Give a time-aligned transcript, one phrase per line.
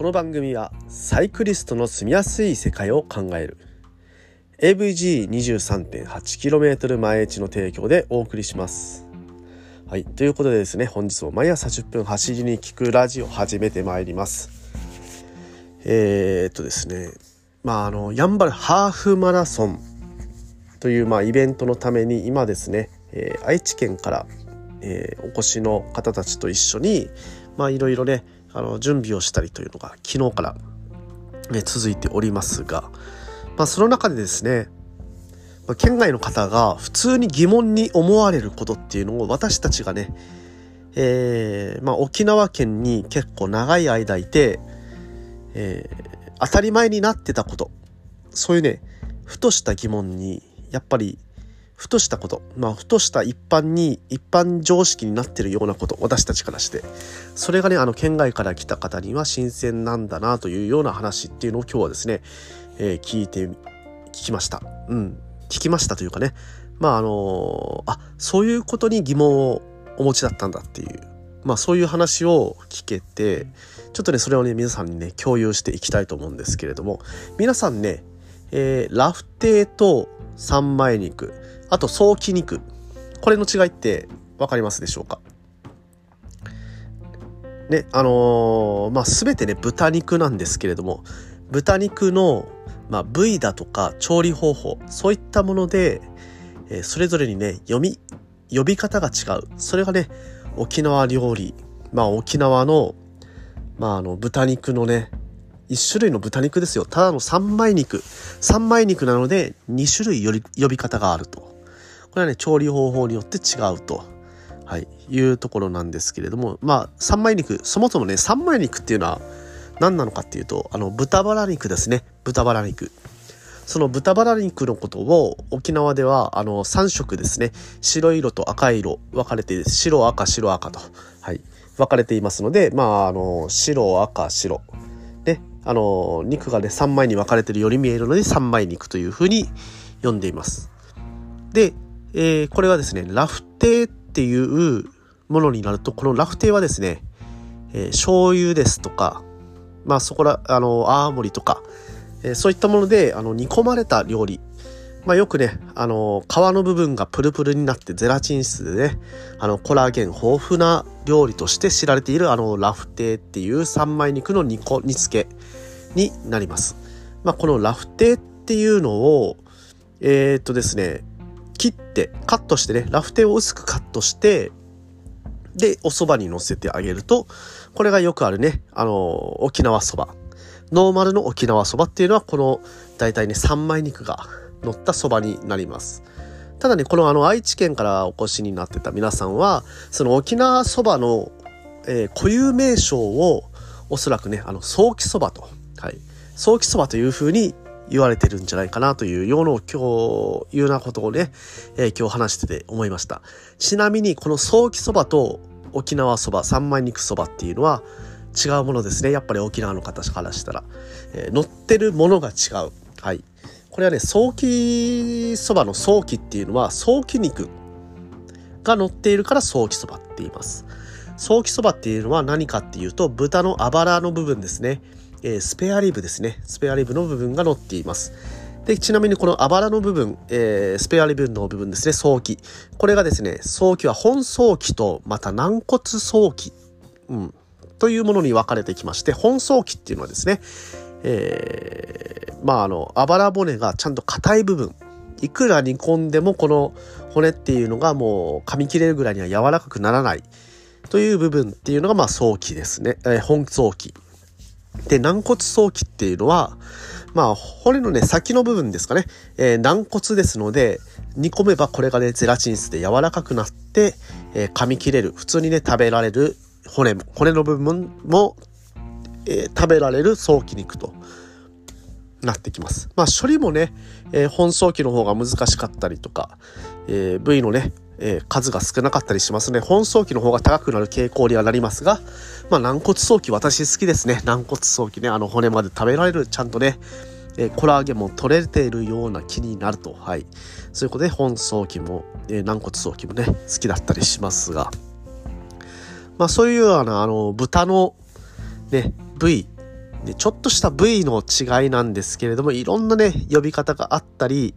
[0.00, 3.58] この番組はサイクリストの住みやすい世界を考える。
[4.62, 9.06] AVG23.8km 前地の提供でお送りします。
[9.86, 14.48] はいということでですね本日も毎朝10分走りに聞くラジオ始めてまいります。
[15.84, 17.10] えー、っとですね
[17.62, 19.80] まああのやんばるハーフマラソン
[20.80, 24.24] というまあイベントのために今ですね、えー、愛知県から、
[24.80, 27.10] えー、お越しの方たちと一緒に
[27.58, 30.54] まあいろいろねあの準備をしたりというのが昨日から、
[31.50, 32.90] ね、続いておりますが、
[33.56, 34.68] まあ、その中でですね、
[35.66, 40.14] まあ、県外の方が普通に疑問に思われることっていうのを私たちがね、
[40.96, 44.58] えーまあ、沖縄県に結構長い間いて、
[45.54, 47.70] えー、当たり前になってたこと
[48.30, 48.82] そういうね
[49.24, 51.18] ふとした疑問にやっぱり
[51.80, 56.84] ふとしたこと、まあ、ふとした一般に、一般常識になってるようなこと、私たちからして、
[57.34, 62.20] それがね、あの、県外から来た方には新鮮なんだなというような話っていうのを今日はですね、
[62.76, 63.54] えー、聞いて、聞
[64.12, 64.62] きました。
[64.90, 65.18] うん。
[65.48, 66.34] 聞きましたというかね、
[66.78, 69.62] まあ、あのー、あ、そういうことに疑問を
[69.96, 71.00] お持ちだったんだっていう、
[71.44, 73.46] まあ、そういう話を聞けて、
[73.94, 77.00] ちょっとね、それをね、皆さんにね、共有していきたいと思うんですけれども、
[77.38, 78.04] 皆さんね、
[78.52, 81.39] えー、ラフテーと三枚肉、
[81.70, 82.60] あと、早期肉。
[83.20, 85.20] これの違いって分かりますでしょうか？
[87.68, 91.04] ね、あのー、まあ、すべてね、豚肉なんですけれども、
[91.50, 92.48] 豚肉の、
[92.88, 96.00] まあ、部位だとか調理方法、そういったもので、
[96.68, 98.00] えー、それぞれにね、読み、
[98.50, 99.42] 呼び方が違う。
[99.56, 100.08] それがね、
[100.56, 101.54] 沖縄料理、
[101.92, 102.96] まあ、沖縄の、
[103.78, 105.10] まあ、あの、豚肉のね、
[105.68, 106.84] 一種類の豚肉ですよ。
[106.84, 108.02] ただの三枚肉。
[108.40, 111.49] 三枚肉なので、二種類より呼び方があると。
[112.10, 114.04] これはね、調理方法によって違うと。
[114.66, 119.20] はい、いうところなんですけれども、まあ、三枚肉、そもそもね、三枚肉っていうのは
[119.80, 122.04] 何なのかっていうと、あの、豚バラ肉ですね。
[122.22, 122.92] 豚バラ肉。
[123.70, 127.52] その豚バラ肉のことを沖縄ではあの3色ですね。
[127.80, 130.80] 白色と赤色分かれて白赤白赤と、
[131.20, 131.40] はい、
[131.76, 134.60] 分かれていますのでまああの白赤白。
[135.24, 135.40] ね。
[135.64, 139.48] あの肉がね3枚に分かれてるように見えるので3枚肉というふうに
[140.02, 140.68] 呼んでいます。
[141.52, 141.72] で
[142.12, 144.84] えー、これはですね、ラフテーっていう
[145.28, 147.04] ものになると、このラフテーはですね、
[147.72, 149.22] えー、醤油ですとか、
[149.84, 151.62] まあそこら、あの、青森とか、
[152.22, 154.40] えー、そういったもので、あの、煮込まれた料理。
[155.06, 158.98] まあよくね、あの、皮の部分がプルプルになってゼラチン質でね、
[159.38, 165.28] あの、コラーゲン豊富な料理として知られている、あの、ラフテーっていう三枚肉の煮こ煮付け
[165.94, 166.76] になります。
[167.24, 169.36] まあこのラフテーっていうのを、
[170.00, 171.04] えー、っとですね、
[171.60, 174.50] 切ってカットしてねラフテーを薄くカットして
[175.54, 177.26] でお蕎麦にのせてあげると
[177.74, 180.08] これがよくあるねあの沖縄そば
[180.72, 182.62] ノーマルの沖縄そばっていうのはこの
[182.96, 184.26] 大体ね三枚肉が
[184.62, 186.02] 乗ったそばになります。
[186.60, 191.30] ただねこのあの愛知県からお越しになってた皆さんはその沖縄そばの、
[191.86, 193.50] えー、固有名称を
[193.90, 195.98] おそらくねあの早期そばと、はい、
[196.36, 197.54] 早期そばというふうに
[197.90, 201.32] 言われてるんじゃないかなというような今日、いうなことをね、
[201.76, 203.20] えー、今日話してて思いました。
[203.58, 205.40] ちなみにこの早期そばと
[205.72, 207.82] 沖縄そば、三枚肉そばっていうのは
[208.34, 209.10] 違うものですね。
[209.10, 210.64] やっぱり沖縄の方からしたら。
[211.14, 212.72] えー、乗ってるものが違う。
[213.00, 213.24] はい。
[213.70, 217.48] これはね、早期そばの早期っていうのは早期肉
[218.62, 220.64] が乗っているから早期そばって言います。
[221.16, 224.80] 早期そばっていうのは何かっていうと豚のあばらの部分ですね。
[225.22, 226.38] えー、スペアリブですね。
[226.44, 228.12] スペアリブの部分が載っています。
[228.64, 232.38] で、ちなみにこのあばらの部分、えー、スペアリブの部分ですね、早期。
[232.78, 236.52] これがですね、早期は本早期と、また軟骨早期、
[237.08, 237.34] うん、
[237.78, 240.40] というものに分かれてきまして、本早期っていうのはですね、
[241.02, 244.74] えー、まああの、あばら骨がちゃんと硬い部分、
[245.22, 246.72] いくら煮込んでもこの
[247.10, 250.22] 骨っていうのがもう噛み切れるぐらいには柔らかくならない。
[250.88, 253.94] という部分っていうのがまあ早期ですね、えー、本早期。
[254.88, 256.56] で、軟骨早期っていうのは、
[257.14, 259.04] まあ、骨のね、先の部分ですかね。
[259.36, 260.80] えー、軟骨ですので、
[261.16, 263.94] 煮込めばこれがね、ゼラチン質で柔らかくなって、
[264.34, 265.12] えー、噛み切れる。
[265.14, 266.36] 普通にね、食べられる
[266.68, 268.36] 骨も、骨の部分も、
[269.26, 270.92] えー、食べられる早期肉と
[272.22, 272.88] なってきます。
[272.94, 273.72] まあ、処理もね、
[274.12, 276.38] えー、本早期の方が難しかったりとか、
[276.86, 279.60] えー、部位のね、えー、数が少なかったりしますね。
[279.60, 282.00] 本早期の方が高くなる傾向にはなりますが、
[282.50, 284.20] まあ、軟骨早期私好きですね。
[284.24, 286.78] 軟骨早期ね、あの骨まで食べられる、ちゃんとね、
[287.36, 289.92] えー、コラーゲンも取れているような気になると。
[289.92, 290.26] はい。
[290.72, 294.70] そういうことで、本早期も、えー、軟骨早期もね、好きだったりしますが、
[296.18, 297.94] まあ、そういうような、あの、豚の、
[298.70, 299.46] ね、部位
[300.04, 304.54] で、ちょっとした部位の違いなんですけれども、いろんなね、呼び方があったり、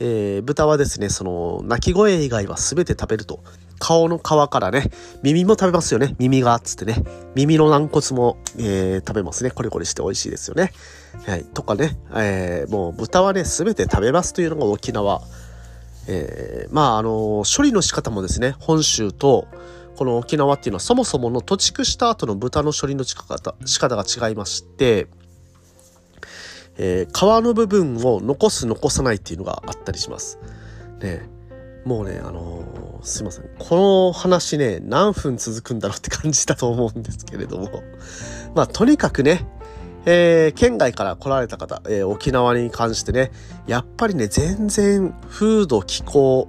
[0.00, 3.42] えー、豚はですね、その、鳴き声以外は全て食べると。
[3.78, 4.90] 顔の皮からね、
[5.22, 6.14] 耳も食べますよね。
[6.18, 7.04] 耳が、つってね。
[7.34, 9.50] 耳の軟骨も、えー、食べますね。
[9.50, 10.72] コリコリして美味しいですよね。
[11.26, 11.44] はい。
[11.44, 15.22] とかね、えー、もう豚はね、全て食べますというのが沖縄。
[16.06, 19.46] えー、まあ、あの処理の仕方もですね、本州と、
[19.96, 25.06] この沖縄っていうのはそもそもの土地区した後の豚の処理の仕方仕方が違いまして、
[26.76, 30.38] えー、皮の部分を残す残さないっていうのがあったりします。
[31.00, 31.28] ね
[31.84, 33.44] もうね、あのー、すいません。
[33.58, 37.82] この話ね、何分続くんだろうって感じだと思うんですけれども。
[38.56, 39.46] まあ、とにかくね、
[40.06, 43.32] えー、県外から来られた方、えー、沖縄に関してね、
[43.66, 46.48] やっぱりね、全然風土、気候、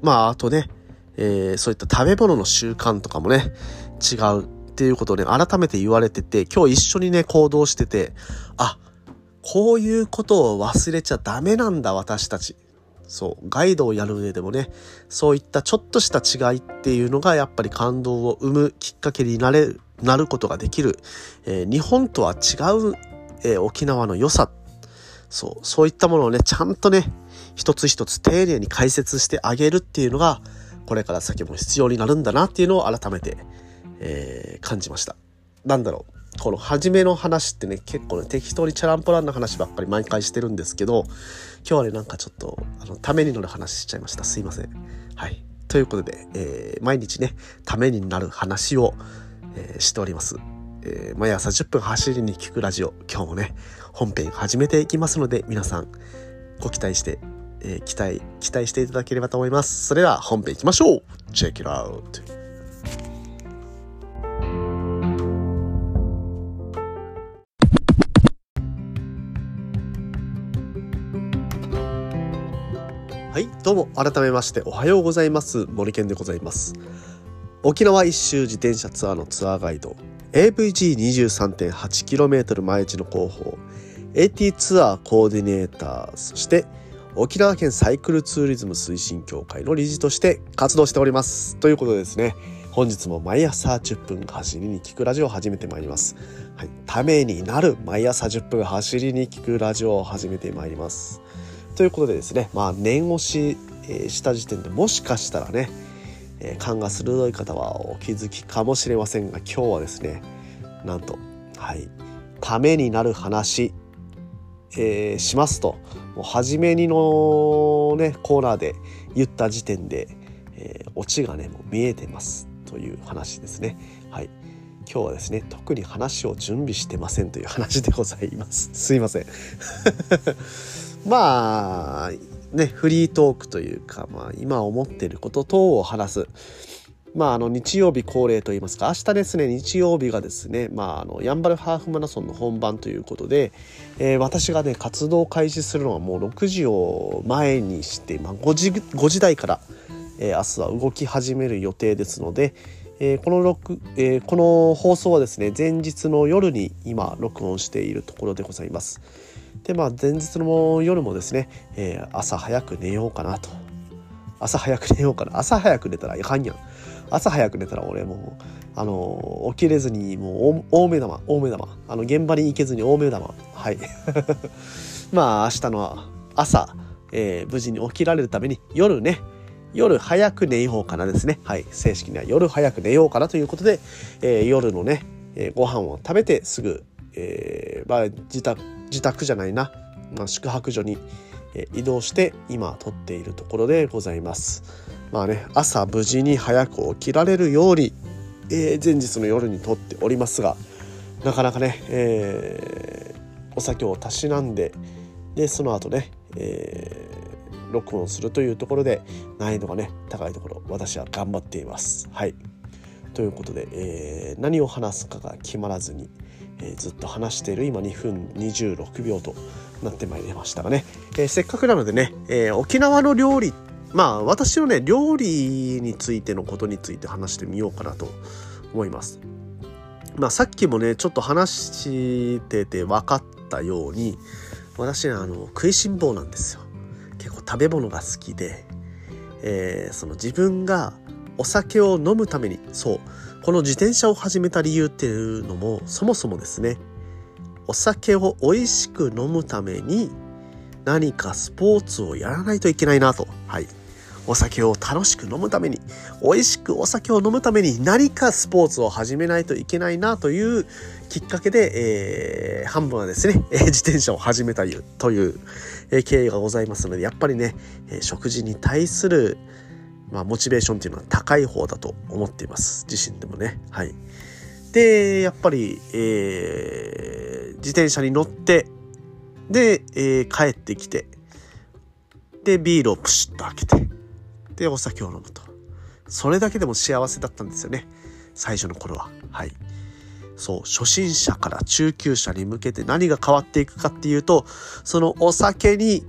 [0.00, 0.68] まあ、あとね、
[1.16, 3.52] えー、そういった食べ物の習慣とかもね、
[4.00, 8.12] 違うっていうことをね、改めて言われてて、今日一緒にね、行動してて、
[8.56, 8.78] あ、
[9.50, 12.54] こういうことを忘れちゃダメなんだ、私たち。
[13.06, 14.70] そう、ガイドをやる上でもね、
[15.08, 20.98] そういったちょっとした違いっていうのがやっぱり感動を生むきっかけになれる、なることができる、
[21.46, 22.92] えー、日本とは違う、
[23.42, 24.50] えー、沖縄の良さ、
[25.30, 27.10] そう、そういったものをね、ちゃんとね、
[27.54, 30.42] 一つ一つ丁寧に解説してあげるっていうのが、
[30.84, 33.38] これから先も必要になるんだなっていうのを改めて、
[34.00, 35.16] えー、感じました。
[35.64, 36.17] なんだろう。
[36.40, 41.14] この初めの話ってね、結構ね、適当にチャランポランな話ばっかり毎回してるんですけど、今
[41.64, 44.24] 日はね、なんかちょっと、あの、ためになる話しちゃいました。
[44.24, 44.70] すいません。
[45.16, 45.42] はい。
[45.66, 47.34] ということで、えー、毎日ね、
[47.64, 48.94] ためになる話を、
[49.56, 50.36] えー、しております。
[50.82, 53.54] えー、毎朝10分走りに聞くラジオ、今日もね、
[53.92, 55.88] 本編始めていきますので、皆さん、
[56.60, 57.18] ご期待して
[57.60, 59.86] えー、期待、期待していただければと思います。
[59.86, 61.02] それでは本編行きましょう
[61.32, 62.28] !Check it out!
[62.28, 62.37] はい、
[73.68, 75.66] どうも改めましておはようございます。
[75.66, 76.72] 森健でございます。
[77.62, 79.94] 沖縄一周自転車ツアーのツアーガイド
[80.32, 83.58] AVG23.8km 毎日の広報
[84.14, 86.64] AT ツアーコーディネーターそして
[87.14, 91.58] 沖縄県サイクルツーリズム推進協会の理事として活動しております。
[91.58, 92.36] ということでですね、
[92.70, 96.16] 本日も毎朝10分走りに聞くラジオを始めてまいります。
[96.56, 101.20] はい、ためになる毎朝10分走りに聞くラジオを始めてまいります。
[101.78, 103.56] ということでですね、まあ念押し
[104.08, 105.70] した時点でもしかしたらね、
[106.40, 110.20] え、勘が鋭い方はお気づきかもしれませんが、今日はですね、
[110.84, 111.16] なんと、
[111.56, 111.88] はい、
[112.40, 113.72] ためになる話、
[114.76, 115.76] えー、しますと、
[116.16, 118.74] もう初めにのねコーナーで
[119.14, 120.08] 言った時点で、
[120.56, 123.78] えー、オチがねもう見えてますという話ですね。
[124.10, 124.30] はい。
[124.92, 128.70] 今日はですね特に話を準備してませんという話でございます。
[128.72, 129.26] すいません。
[131.08, 132.10] まあ
[132.52, 136.28] ねフリートークというかまあ今思っていること等を話す
[137.14, 143.52] まあ、あの日曜日恒例といいますか明日ですね日曜日がですね、まあ、あのヤンバルハーフマラソンの本番ということで、
[143.98, 149.60] え、私がね活動開始するのはもう6時を前にして、まあ、5, 時5時台から、
[150.18, 152.54] えー、明日は動き始める予定ですので、
[153.00, 159.00] え、この6、え、この放送はですね前日の夜に今録音しているところでございます。
[159.64, 163.50] でまあ前日の夜もですね、えー、朝早く寝ようかなと。
[164.40, 165.38] 朝早く寝ようかな。
[165.38, 166.56] 朝早く寝たらいかんやん。
[167.10, 168.42] 朝早く寝たら俺もう
[168.76, 171.68] あの起きれずにもう大目玉大目玉。
[171.88, 173.34] あの現場に行けずに大目玉。
[173.54, 173.78] はい。
[175.12, 175.98] まあ明日の
[176.34, 176.74] 朝、
[177.12, 179.18] えー、無事に起きられるために夜ね。
[179.74, 181.40] 夜早く寝ようかなですね。
[181.44, 181.66] はい。
[181.70, 183.80] 正式には夜早く寝ようかなということで、
[184.22, 186.84] えー、夜のね、えー、ご飯を食べてすぐ、
[187.14, 189.72] えーまあ、自宅自宅じゃないな、
[190.16, 190.98] まあ、宿泊所に
[191.74, 194.62] 移動して今撮っているところでございます。
[195.10, 197.92] まあね朝無事に早く起きられるように、
[198.50, 200.56] えー、前日の夜に撮っておりますが
[201.24, 204.72] なかなかね、えー、お酒をたしなんで
[205.34, 209.00] でその後ね、えー、録音するというところで
[209.38, 212.08] 難易度がね高いところ私は頑張っています。
[212.12, 212.34] はい
[213.14, 216.08] ということで、えー、何を話すかが決まらずに、
[216.60, 219.34] えー、ずっと話している今2分26秒と
[219.82, 220.84] なってまいりましたがね、
[221.18, 223.52] えー、せっかくなのでね、え沖縄の料理
[223.92, 228.08] まあ私のね料理についてのことについて話してみようかなと
[228.72, 229.20] 思います。
[230.16, 234.18] まあさっきもねちょっと話してて分かったように
[234.76, 236.60] 私ねあの食いしん坊なんですよ。
[237.18, 238.64] 結構食べ物が好きで、
[239.42, 240.92] えー、その自分が
[241.38, 243.00] お酒を飲むためにそう
[243.42, 246.76] この自転車を始めた理由っていうのもそもそもですね
[247.66, 250.10] お酒を美味しく飲むために
[250.84, 253.28] 何かスポーツをやらないといけないなと。
[253.46, 253.66] はい。
[254.26, 255.80] お酒を楽しく飲むために、
[256.22, 260.66] 美味しくお酒を飲むために何かスポーツを始めないといけないなという
[261.10, 264.64] きっかけで、えー、半分はですね、えー、自転車を始めた
[264.98, 265.40] という、
[265.90, 267.54] えー、経緯がございますので、やっぱりね、
[267.90, 269.36] え食事に対する、
[270.10, 272.86] まあ、モチベーションっていうのは高い方だと思っています。
[272.90, 273.60] 自身でもね。
[273.70, 273.94] はい。
[274.72, 278.66] で、やっぱり、えー、自転車に乗って、
[279.50, 281.06] で、えー、帰ってきて、
[282.44, 283.88] で、ビールをプシッと開けて、
[284.58, 285.42] でお酒を飲むと
[286.08, 287.86] それだけでも幸せだったんですよね
[288.34, 289.52] 最初の頃ははい
[290.36, 294.44] そう初心者から中級者に向けて何が変わっていくかっていうと
[294.84, 296.04] そのお酒に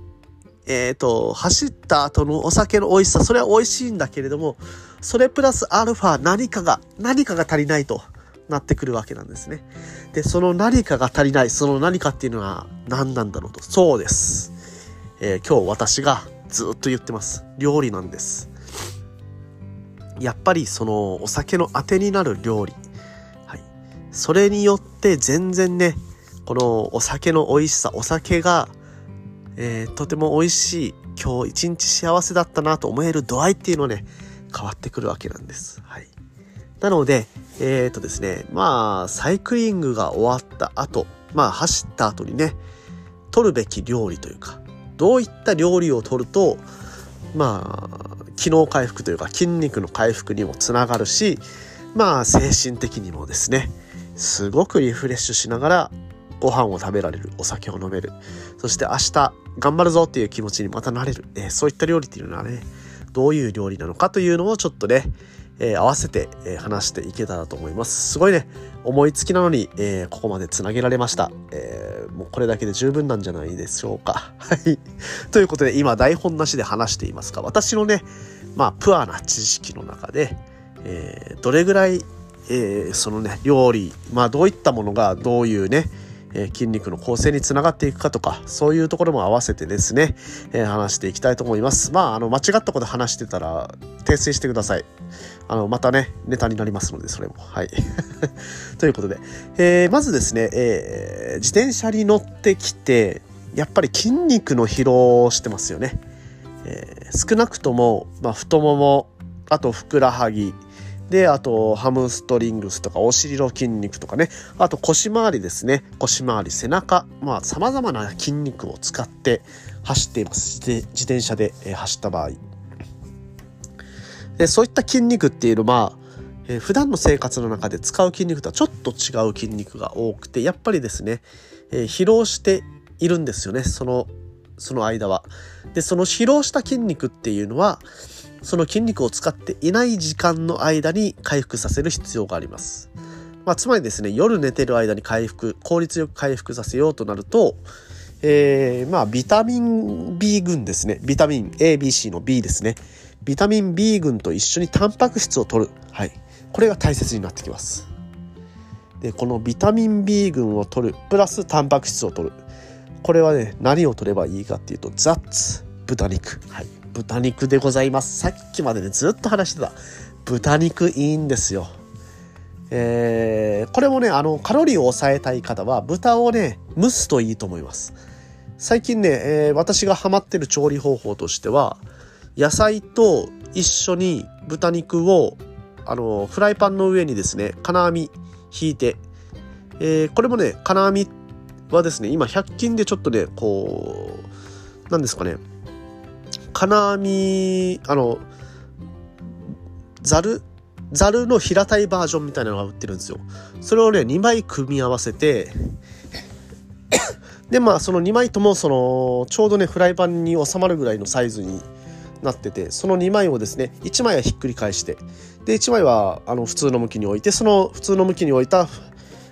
[0.70, 4.56] えっ、ー、と走った後のお酒の美味しさそれは美味しいんだけれども
[5.00, 8.00] それプラスアルファ何かが何かが足りないと
[8.48, 9.64] なってくるわけなんですね
[10.12, 14.52] でその何かが足りないその何かっていうのは何なんだろうとそうです、
[15.20, 17.44] えー、今日私がずっと言ってます。
[17.58, 18.50] 料理なんです。
[20.18, 22.74] やっぱりそのお酒のあてになる料理。
[23.46, 23.60] はい。
[24.10, 25.94] それによって全然ね、
[26.44, 28.68] このお酒の美味しさ、お酒が、
[29.56, 34.04] えー、とても美味しい、今日一日幸せだったなと思える度合いっていうのね、
[34.54, 35.82] 変わってくるわけなんです。
[35.84, 36.06] はい。
[36.80, 37.26] なので、
[37.60, 42.54] えっ、ー、とですね、まあ、サイクリングが終わった後、まあ、走った後にね、
[43.30, 44.60] 取るべき料理というか、
[45.00, 46.58] どういった料理をとると
[47.34, 51.38] まあ機能回復というか筋肉の回復にもつながるし
[51.94, 53.70] まあ精神的にもですね
[54.14, 55.90] すごくリフレッシュしながら
[56.40, 58.12] ご飯を食べられるお酒を飲める
[58.58, 62.62] そして明日頑張るぞっていう気持ちにまたなれる、えー、そういった料理っていうのはね
[63.12, 65.04] どういう料理なのかというのをちょっとね
[65.62, 68.12] えー、合わせて、えー、話していけたらと思います。
[68.12, 68.48] すごいね、
[68.82, 71.30] 思いつきなのに、えー、ここまでつなげられました。
[71.52, 74.32] えもうこれだけで十分なんじゃないでしょうか。
[74.40, 74.78] はい。
[75.30, 78.02] ということで、今台本なしで話していますが、私のね、
[78.56, 80.36] まあ、プアな知識の中で、
[80.84, 82.02] えどれぐらい、
[82.48, 85.90] えそのね、料理、まあ、どういったものがどういうね、
[86.34, 90.14] え筋肉の構成につながっていくかとか、そういうところも合わせてですね、
[90.52, 91.92] え、話していきたいと思います。
[91.92, 93.68] まあ、あの、間違ったこと話してたら、
[94.04, 94.84] 訂正してください。
[95.48, 97.34] あの、またね、ネタになりますので、それも。
[97.38, 97.68] はい。
[98.78, 99.18] ということで、
[99.56, 103.22] えー、まずですね、えー、自転車に乗ってきて、
[103.54, 105.98] やっぱり筋肉の疲労をしてますよね。
[106.64, 109.08] えー、少なくとも、まあ、太もも、
[109.48, 110.54] あとふくらはぎ、
[111.10, 115.84] で、あと、ハムストリングスとか、お尻の筋肉とかね、あと腰回りですね。
[115.98, 119.42] 腰回り、背中、まあ、様々な筋肉を使って
[119.82, 120.60] 走っています。
[120.60, 122.30] 自転車で走った場合。
[124.38, 125.92] でそういった筋肉っていうのは、
[126.48, 131.20] えー、普段の生活の中で使う筋肉とはちょっと違う筋肉が多くて、やっぱりですね、
[131.70, 132.62] えー、疲労して
[133.00, 134.06] いるんですよね、その、
[134.56, 135.24] その間は。
[135.74, 137.80] で、その疲労した筋肉っていうのは、
[138.42, 142.90] その筋肉を使っていない時間の間に回復させる必要があります。
[143.44, 147.56] まあ、つまりですね、夜寝てる間に回復、効率よく回復させようとなると、
[148.22, 151.00] えー、まあ、ビタミン B 群ですね。
[151.02, 152.74] ビタミン A、B、C の B ですね。
[153.22, 155.70] ビタミン B 群と一緒にタンパク質を取る。
[155.90, 156.12] はい。
[156.52, 157.88] これが大切になってきます。
[159.00, 162.34] で、このビタミン B 群を取る、プラスタンパク質を取る。
[163.02, 166.40] これはね、何を取ればいいかっていうと、ザッツ、豚肉。
[166.50, 166.79] はい。
[166.92, 168.18] 豚肉でございます。
[168.18, 169.72] さっきまでね、ずっと話してた。
[170.24, 171.68] 豚肉いいんですよ。
[172.70, 177.94] えー、これもね、あの、カロリーを抑えたい方は、豚をね、蒸すといいと思います。
[178.58, 181.78] 最近ね、えー、私がハマってる調理方法としては、
[182.36, 185.36] 野菜と一緒に豚肉を、
[185.84, 188.10] あの、フライパンの上にですね、金網
[188.60, 188.96] 引いて、
[189.80, 191.08] えー、これもね、金網
[191.70, 194.18] はですね、今100均でちょっとね、こ
[194.88, 195.36] う、なんですかね、
[196.60, 198.18] 金網、あの、
[200.02, 200.42] ざる
[200.92, 203.18] ざるの平たいバージョンみたいなのが売ってるんですよ。
[203.62, 205.50] それをね、2枚組み合わせて、
[207.48, 211.62] で、まあ、その2枚とも、その、ちょうどね、フライパンに収まるぐらいのサイズに
[212.22, 214.98] なってて、その2枚をですね、1枚はひっくり返して、
[215.46, 218.68] で、1枚は、あの、普通の向きに置いて、その普通の向きに置いた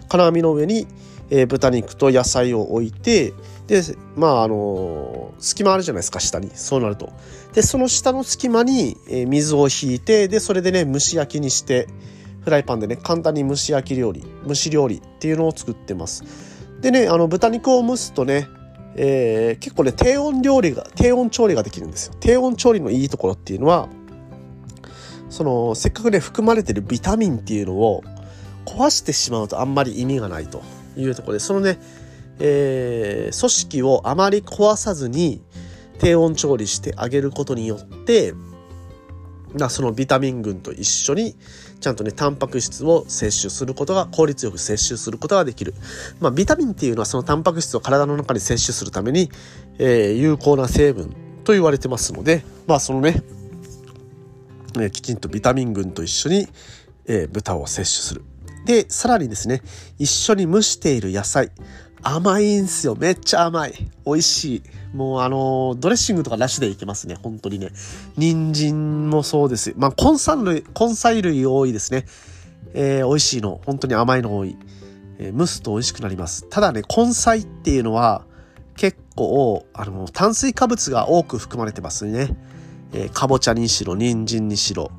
[0.08, 0.86] 金網の上に、
[1.28, 3.34] えー、豚肉と野菜を置いて、
[3.68, 3.82] で、
[4.16, 6.50] まあ、あのー、隙間あるじゃないですか、下に。
[6.54, 7.12] そうなると。
[7.52, 11.86] で、その下の隙間に、え、水を引いて、で、それでね、蒸し焼きにして、
[12.40, 16.24] フライパンでね、簡単に蒸し焼き料理、蒸し料理っていうのを作ってます。
[16.80, 18.48] でね、あの、豚肉を蒸すとね、
[18.96, 22.14] えー、結構ね、低温料理が、低温調理ができるんですよ。
[22.20, 23.90] 低温調理のいいところっていうのは、
[25.28, 28.02] その、せっかくね、含まれてるビタミンっていうのを
[28.64, 30.62] 壊してしまうとあんまり意味がないと
[30.96, 31.78] いうところで、そのね、
[32.40, 35.42] えー、組織をあまり壊さずに
[35.98, 38.34] 低温調理してあげることによって
[39.70, 41.34] そのビタミン群と一緒に
[41.80, 45.74] ちゃんとねタンパク質を摂取することが効率よく摂取することができる、
[46.20, 49.30] まあ、ビタミンっていうのはそのタンパク質を体の中に摂取するために、
[49.78, 51.14] えー、有効な成分
[51.44, 53.22] と言われてますのでまあそのね、
[54.78, 56.46] え、きちんとビタミン群と一緒に、
[57.06, 58.24] えー、豚を摂取する。
[58.66, 59.62] でさらにですね
[59.98, 61.50] 一緒に蒸している野菜。
[62.02, 63.74] 甘いんすよめっちゃ甘い
[64.06, 64.62] 美味しい
[64.94, 67.14] もうあのドレッシングとかなしでいけますね。
[67.14, 67.70] 本当にね。
[68.16, 69.74] 人参もそうです。
[69.76, 72.06] まあ、根菜類、根菜類多いですね。
[72.74, 73.60] えー、美味しいの。
[73.66, 74.56] 本当に甘いの多い。
[75.18, 76.48] えー、蒸すと美味しくなります。
[76.48, 78.24] ただね、根菜っていうのは
[78.76, 82.36] 結構、あの、炭水化物が多く含まれてますね。
[82.92, 84.90] えー、かぼちゃにしろ、人参にしろ、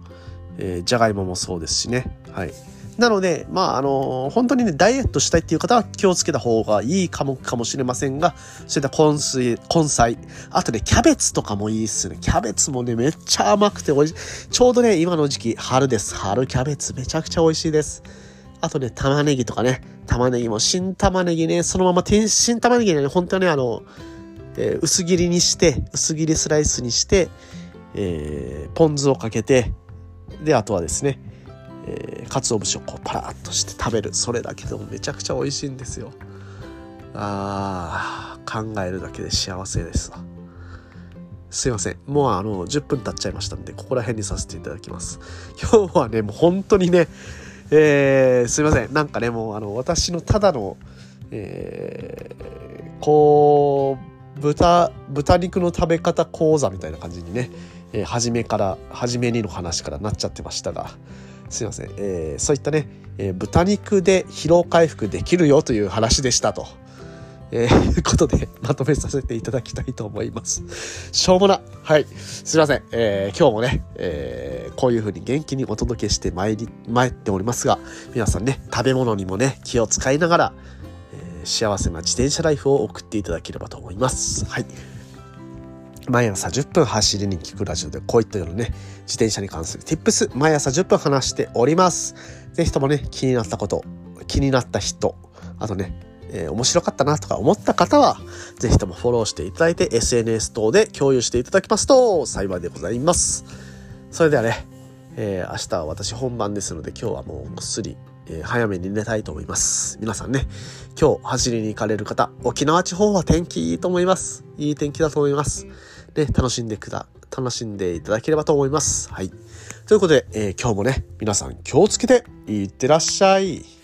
[0.60, 2.16] えー、じゃがいももそうですしね。
[2.32, 2.54] はい。
[3.00, 8.36] なので、まあ、あの、本当にね、ダイエットしたいっていう方は気をつけた方がいいかも、かもしれませんが、
[8.68, 10.18] そういった根水、根菜、
[10.52, 12.18] あとね、キャベツとかもいいっすね。
[12.20, 14.50] キャベツもね、めっちゃ甘くて美味しい。
[14.50, 16.14] ちょうどね、今の時期、春です。
[16.14, 18.04] 春キャベツめちゃくちゃ美味しいです。
[18.60, 23.84] あとね、玉ねぎとかね、玉ねぎも新玉ねぎね、そのまま天新玉ねぎね、本当にね、あの、
[24.58, 27.30] えー、薄切りにして、薄切りスライスにして、
[27.96, 29.72] えー、ポン酢をかけて、
[30.44, 31.20] で、あとはですね、
[32.30, 34.14] 鰹節をこうパラッとして食べる。
[34.14, 36.12] それだけでもめちゃくちゃ美味しいんですよ。
[37.14, 40.20] あー考えるだけで幸せですわ。
[41.50, 41.98] すいません。
[42.06, 45.20] もうあの10分経っちゃいましたんでここら辺にさせていただきます。
[45.60, 47.08] 今日はねもう本当にね
[47.72, 48.94] えー、すいません。
[48.94, 50.78] なんかねもうあの私のただの
[51.32, 53.98] えー、こ
[54.38, 57.50] う豚豚肉の食べ方講座みたいな感じにね、
[57.94, 60.92] えー、初めから初めにの話からなっちゃってましたが
[61.50, 66.68] すいません、えー、そういったね、えー、豚肉で疲労回復できるよという話でしたと。
[67.52, 70.64] えー、いうことでまとめさせていただきたいと思います。
[71.12, 71.62] しょうもな。
[71.84, 72.06] はい。
[72.06, 72.84] すいません。
[72.92, 77.80] えー、今日もね、えー、こういう風に元気にお届けして参り、参っておりますが、
[78.14, 80.54] 皆さんね、食べ物にもね、気を使いながら、
[81.14, 84.46] えー、幸せな自転車ライフを送っていただければと思います。
[84.46, 84.66] はい。
[86.10, 92.16] 毎朝10分走りに聞くラジオでこういったようなね、自転車に関する tips、毎朝10分話しております。
[92.54, 93.84] ぜひともね、気になったこと、
[94.28, 95.16] 気になった人、
[95.60, 95.94] あとね、
[96.32, 98.18] えー、面白かったなとか思った方は、
[98.58, 103.46] ぜひともフォローしていただいて SNS 等で共有していただきますと幸いでございます。
[104.10, 104.66] それではね、
[105.16, 109.98] えー、明日は私本番ですので今日はもうぐっすり、え、早めに寝たいと思います。
[110.00, 110.48] 皆さんね、
[111.00, 114.44] 今日走りに行かれる方、沖縄地方は天気いいと思います。
[114.58, 115.68] いい天気だと思います。
[116.16, 119.12] ね、楽しんでくだ、楽しんでいただければと思います。
[119.12, 119.30] はい。
[119.88, 123.79] ということで、えー、今日もね、皆さん気をつけていってらっしゃい。